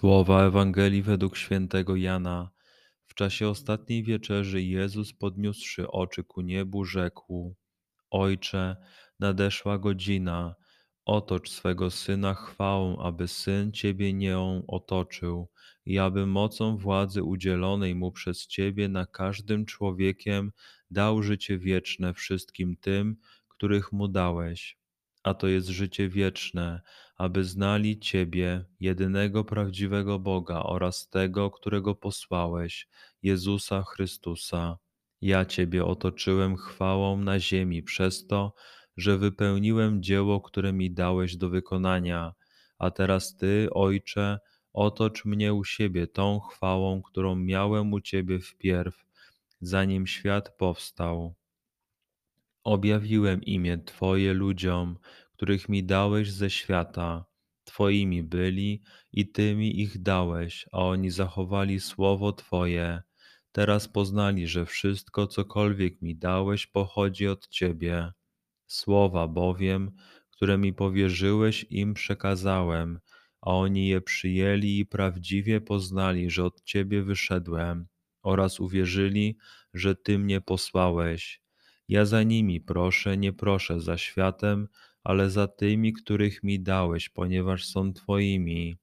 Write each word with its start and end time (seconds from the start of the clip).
Słowa 0.00 0.46
Ewangelii 0.46 1.02
według 1.02 1.36
świętego 1.36 1.96
Jana. 1.96 2.50
W 3.06 3.14
czasie 3.14 3.48
ostatniej 3.48 4.02
wieczerzy 4.02 4.62
Jezus 4.62 5.12
podniósłszy 5.12 5.90
oczy 5.90 6.24
ku 6.24 6.40
niebu 6.40 6.84
rzekł: 6.84 7.56
Ojcze, 8.10 8.76
nadeszła 9.18 9.78
godzina. 9.78 10.54
Otocz 11.04 11.50
swego 11.50 11.90
syna 11.90 12.34
chwałą, 12.34 12.98
aby 12.98 13.28
syn 13.28 13.72
ciebie 13.72 14.12
nią 14.12 14.62
otoczył, 14.68 15.48
i 15.84 15.98
aby 15.98 16.26
mocą 16.26 16.76
władzy 16.76 17.22
udzielonej 17.22 17.94
mu 17.94 18.12
przez 18.12 18.46
ciebie 18.46 18.88
na 18.88 19.06
każdym 19.06 19.66
człowiekiem 19.66 20.52
dał 20.90 21.22
życie 21.22 21.58
wieczne 21.58 22.14
wszystkim 22.14 22.76
tym, 22.76 23.16
których 23.48 23.92
mu 23.92 24.08
dałeś. 24.08 24.78
A 25.22 25.34
to 25.34 25.48
jest 25.48 25.68
życie 25.68 26.08
wieczne, 26.08 26.80
aby 27.20 27.44
znali 27.44 27.98
Ciebie, 27.98 28.64
jedynego 28.80 29.44
prawdziwego 29.44 30.18
Boga 30.18 30.62
oraz 30.62 31.08
tego, 31.08 31.50
którego 31.50 31.94
posłałeś, 31.94 32.88
Jezusa 33.22 33.82
Chrystusa. 33.82 34.78
Ja 35.20 35.44
Ciebie 35.44 35.84
otoczyłem 35.84 36.56
chwałą 36.56 37.16
na 37.16 37.40
ziemi 37.40 37.82
przez 37.82 38.26
to, 38.26 38.54
że 38.96 39.18
wypełniłem 39.18 40.02
dzieło, 40.02 40.40
które 40.40 40.72
mi 40.72 40.90
dałeś 40.90 41.36
do 41.36 41.48
wykonania, 41.48 42.32
a 42.78 42.90
teraz 42.90 43.36
Ty, 43.36 43.68
Ojcze, 43.70 44.38
otocz 44.72 45.24
mnie 45.24 45.54
u 45.54 45.64
siebie 45.64 46.06
tą 46.06 46.40
chwałą, 46.40 47.02
którą 47.02 47.36
miałem 47.36 47.92
u 47.92 48.00
Ciebie 48.00 48.38
wpierw, 48.38 49.04
zanim 49.60 50.06
świat 50.06 50.56
powstał. 50.56 51.34
Objawiłem 52.64 53.42
imię 53.42 53.78
Twoje 53.78 54.34
ludziom, 54.34 54.98
których 55.40 55.68
mi 55.68 55.84
dałeś 55.84 56.32
ze 56.32 56.50
świata. 56.50 57.24
Twoimi 57.64 58.22
byli 58.22 58.82
i 59.12 59.32
Tymi 59.32 59.80
ich 59.80 60.02
dałeś, 60.02 60.66
a 60.72 60.78
oni 60.78 61.10
zachowali 61.10 61.80
słowo 61.80 62.32
Twoje. 62.32 63.02
Teraz 63.52 63.88
poznali, 63.88 64.48
że 64.48 64.66
wszystko, 64.66 65.26
cokolwiek 65.26 66.02
mi 66.02 66.16
dałeś, 66.16 66.66
pochodzi 66.66 67.28
od 67.28 67.48
Ciebie. 67.48 68.12
Słowa 68.66 69.28
bowiem, 69.28 69.90
które 70.30 70.58
mi 70.58 70.72
powierzyłeś, 70.72 71.66
im 71.70 71.94
przekazałem, 71.94 73.00
a 73.40 73.50
oni 73.50 73.88
je 73.88 74.00
przyjęli 74.00 74.78
i 74.78 74.86
prawdziwie 74.86 75.60
poznali, 75.60 76.30
że 76.30 76.44
od 76.44 76.62
Ciebie 76.64 77.02
wyszedłem, 77.02 77.86
oraz 78.22 78.60
uwierzyli, 78.60 79.36
że 79.74 79.94
Ty 79.94 80.18
mnie 80.18 80.40
posłałeś. 80.40 81.40
Ja 81.88 82.04
za 82.04 82.22
nimi 82.22 82.60
proszę, 82.60 83.16
nie 83.16 83.32
proszę 83.32 83.80
za 83.80 83.98
światem, 83.98 84.68
ale 85.04 85.30
za 85.30 85.48
tymi, 85.48 85.92
których 85.92 86.42
mi 86.42 86.60
dałeś, 86.60 87.08
ponieważ 87.08 87.66
są 87.66 87.92
Twoimi. 87.92 88.76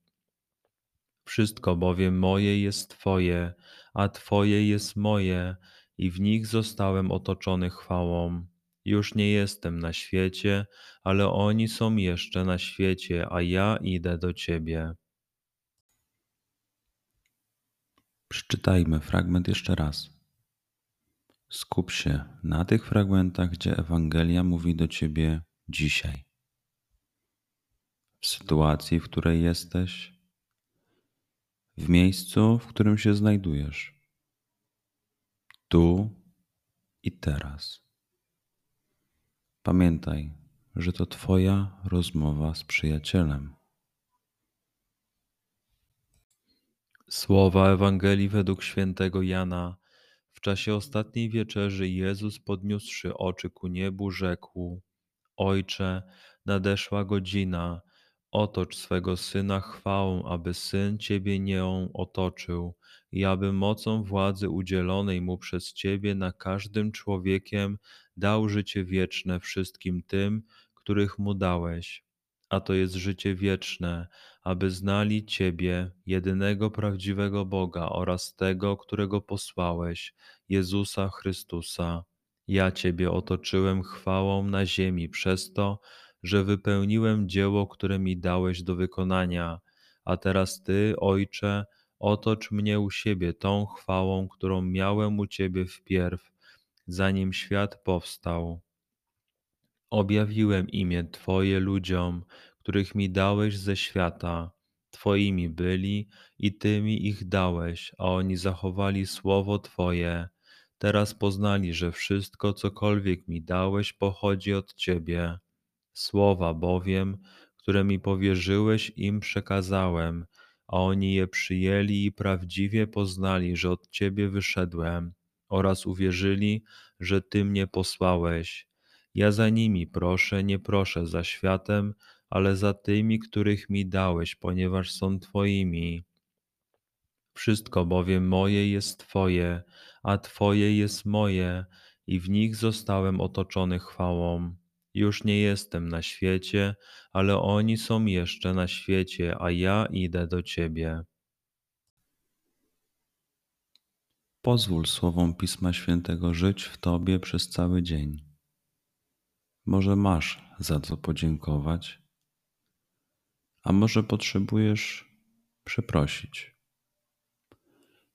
Wszystko 1.26 1.76
bowiem 1.76 2.20
moje 2.20 2.62
jest 2.62 2.90
Twoje, 2.90 3.54
a 3.94 4.10
Twoje 4.10 4.68
jest 4.68 4.96
moje, 4.96 5.56
i 5.98 6.12
w 6.12 6.20
nich 6.20 6.48
zostałem 6.48 7.12
otoczony 7.12 7.70
chwałą. 7.70 8.46
Już 8.86 9.16
nie 9.16 9.32
jestem 9.32 9.80
na 9.80 9.94
świecie, 9.94 10.66
ale 11.04 11.30
oni 11.30 11.68
są 11.68 11.96
jeszcze 11.96 12.46
na 12.46 12.58
świecie, 12.58 13.28
a 13.32 13.42
ja 13.42 13.78
idę 13.82 14.18
do 14.18 14.34
Ciebie. 14.34 14.92
Przeczytajmy 18.28 19.00
fragment 19.00 19.48
jeszcze 19.48 19.76
raz. 19.76 20.10
Skup 21.50 21.92
się 21.92 22.24
na 22.44 22.66
tych 22.66 22.88
fragmentach, 22.88 23.50
gdzie 23.50 23.78
Ewangelia 23.78 24.44
mówi 24.44 24.76
do 24.76 24.88
Ciebie 24.88 25.42
dzisiaj. 25.70 26.26
W 28.22 28.28
sytuacji, 28.28 29.00
w 29.00 29.04
której 29.04 29.44
jesteś, 29.44 30.14
w 31.78 31.90
miejscu, 31.90 32.60
w 32.60 32.68
którym 32.68 32.98
się 32.98 33.14
znajdujesz, 33.14 34.02
tu 35.68 36.10
i 37.04 37.12
teraz. 37.12 37.82
Pamiętaj, 39.64 40.34
że 40.76 40.94
to 40.94 41.06
Twoja 41.06 41.82
rozmowa 41.84 42.56
z 42.56 42.64
przyjacielem. 42.64 43.56
Słowa 47.10 47.70
Ewangelii 47.70 48.30
według 48.30 48.64
świętego 48.64 49.22
Jana. 49.22 49.78
W 50.32 50.42
czasie 50.42 50.76
ostatniej 50.76 51.30
wieczerzy 51.30 51.90
Jezus 51.90 52.40
podniósłszy 52.40 53.18
oczy 53.18 53.50
ku 53.50 53.68
niebu 53.68 54.12
rzekł: 54.12 54.82
Ojcze, 55.38 56.04
nadeszła 56.46 57.06
godzina 57.06 57.82
Otocz 58.32 58.76
swego 58.76 59.18
Syna 59.18 59.60
chwałą, 59.60 60.24
aby 60.24 60.54
Syn 60.54 60.98
Ciebie 60.98 61.40
nią 61.40 61.90
otoczył 61.94 62.76
i 63.12 63.26
aby 63.26 63.54
mocą 63.54 64.04
władzy 64.04 64.50
udzielonej 64.50 65.22
Mu 65.22 65.38
przez 65.38 65.74
Ciebie 65.74 66.16
na 66.16 66.32
każdym 66.32 66.92
człowiekiem 66.92 67.78
dał 68.18 68.50
życie 68.50 68.84
wieczne 68.84 69.40
wszystkim 69.40 70.04
tym, 70.04 70.44
których 70.74 71.20
Mu 71.20 71.34
dałeś. 71.34 72.04
A 72.50 72.60
to 72.60 72.74
jest 72.74 72.94
życie 72.94 73.36
wieczne, 73.36 74.08
aby 74.44 74.72
znali 74.72 75.26
Ciebie, 75.26 75.92
jedynego 76.06 76.72
prawdziwego 76.72 77.46
Boga 77.46 77.90
oraz 77.90 78.36
tego, 78.36 78.78
którego 78.78 79.22
posłałeś, 79.22 80.14
Jezusa 80.50 81.10
Chrystusa. 81.10 82.04
Ja 82.48 82.72
Ciebie 82.72 83.12
otoczyłem 83.12 83.84
chwałą 83.84 84.44
na 84.44 84.66
ziemi 84.66 85.10
przez 85.10 85.54
to, 85.54 85.80
że 86.24 86.44
wypełniłem 86.44 87.30
dzieło, 87.30 87.68
które 87.68 88.00
mi 88.00 88.18
dałeś 88.18 88.64
do 88.64 88.76
wykonania, 88.76 89.60
a 90.06 90.18
teraz 90.18 90.64
Ty, 90.64 90.94
Ojcze, 90.98 91.66
otocz 92.00 92.52
mnie 92.52 92.80
u 92.80 92.90
siebie 92.90 93.34
tą 93.34 93.66
chwałą, 93.66 94.28
którą 94.28 94.62
miałem 94.62 95.20
u 95.20 95.28
Ciebie 95.28 95.66
wpierw, 95.66 96.32
zanim 96.88 97.34
świat 97.34 97.84
powstał. 97.84 98.62
Objawiłem 99.90 100.70
imię 100.70 101.04
Twoje 101.04 101.60
ludziom, 101.60 102.26
których 102.60 102.96
mi 102.96 103.10
dałeś 103.10 103.58
ze 103.58 103.76
świata. 103.76 104.52
Twoimi 104.90 105.50
byli 105.50 106.10
i 106.40 106.58
Tymi 106.58 107.08
ich 107.08 107.28
dałeś, 107.28 107.92
a 107.98 108.06
oni 108.06 108.38
zachowali 108.38 109.06
słowo 109.06 109.60
Twoje. 109.60 110.28
Teraz 110.78 111.14
poznali, 111.14 111.74
że 111.74 111.92
wszystko, 111.92 112.54
cokolwiek 112.54 113.28
mi 113.28 113.42
dałeś, 113.42 113.94
pochodzi 113.94 114.54
od 114.54 114.74
Ciebie. 114.74 115.38
Słowa 115.94 116.54
bowiem, 116.54 117.18
które 117.58 117.84
mi 117.84 118.00
powierzyłeś, 118.00 118.92
im 118.96 119.20
przekazałem, 119.20 120.26
a 120.68 120.78
oni 120.78 121.14
je 121.14 121.28
przyjęli 121.28 122.06
i 122.06 122.12
prawdziwie 122.12 122.88
poznali, 122.88 123.58
że 123.58 123.72
od 123.72 123.90
Ciebie 123.90 124.30
wyszedłem, 124.30 125.14
oraz 125.50 125.86
uwierzyli, 125.86 126.64
że 127.00 127.22
Ty 127.22 127.46
mnie 127.46 127.68
posłałeś. 127.68 128.68
Ja 129.16 129.32
za 129.32 129.50
nimi 129.50 129.88
proszę, 129.88 130.44
nie 130.44 130.60
proszę 130.60 131.08
za 131.08 131.24
światem, 131.24 131.94
ale 132.30 132.56
za 132.56 132.74
tymi, 132.74 133.20
których 133.20 133.70
mi 133.70 133.86
dałeś, 133.86 134.36
ponieważ 134.36 134.92
są 134.92 135.20
Twoimi. 135.20 136.04
Wszystko 137.38 137.86
bowiem 137.86 138.28
moje 138.28 138.72
jest 138.72 139.00
Twoje, 139.00 139.64
a 140.04 140.18
Twoje 140.18 140.78
jest 140.78 141.06
moje, 141.06 141.66
i 142.08 142.20
w 142.20 142.30
nich 142.30 142.56
zostałem 142.56 143.22
otoczony 143.22 143.80
chwałą. 143.80 144.56
Już 144.94 145.24
nie 145.24 145.40
jestem 145.40 145.90
na 145.90 146.02
świecie, 146.02 146.76
ale 147.14 147.40
oni 147.40 147.78
są 147.78 148.06
jeszcze 148.06 148.54
na 148.54 148.68
świecie, 148.68 149.36
a 149.40 149.52
ja 149.52 149.88
idę 149.92 150.28
do 150.28 150.44
Ciebie. 150.44 151.02
Pozwól 154.42 154.86
słowom 154.86 155.36
Pisma 155.36 155.74
Świętego 155.74 156.34
żyć 156.34 156.64
w 156.64 156.78
Tobie 156.78 157.20
przez 157.20 157.50
cały 157.50 157.84
dzień. 157.84 158.18
Może 159.66 159.96
masz 159.96 160.42
za 160.60 160.80
co 160.80 160.98
podziękować, 160.98 162.02
a 163.64 163.72
może 163.72 164.04
potrzebujesz 164.04 165.12
przeprosić. 165.64 166.57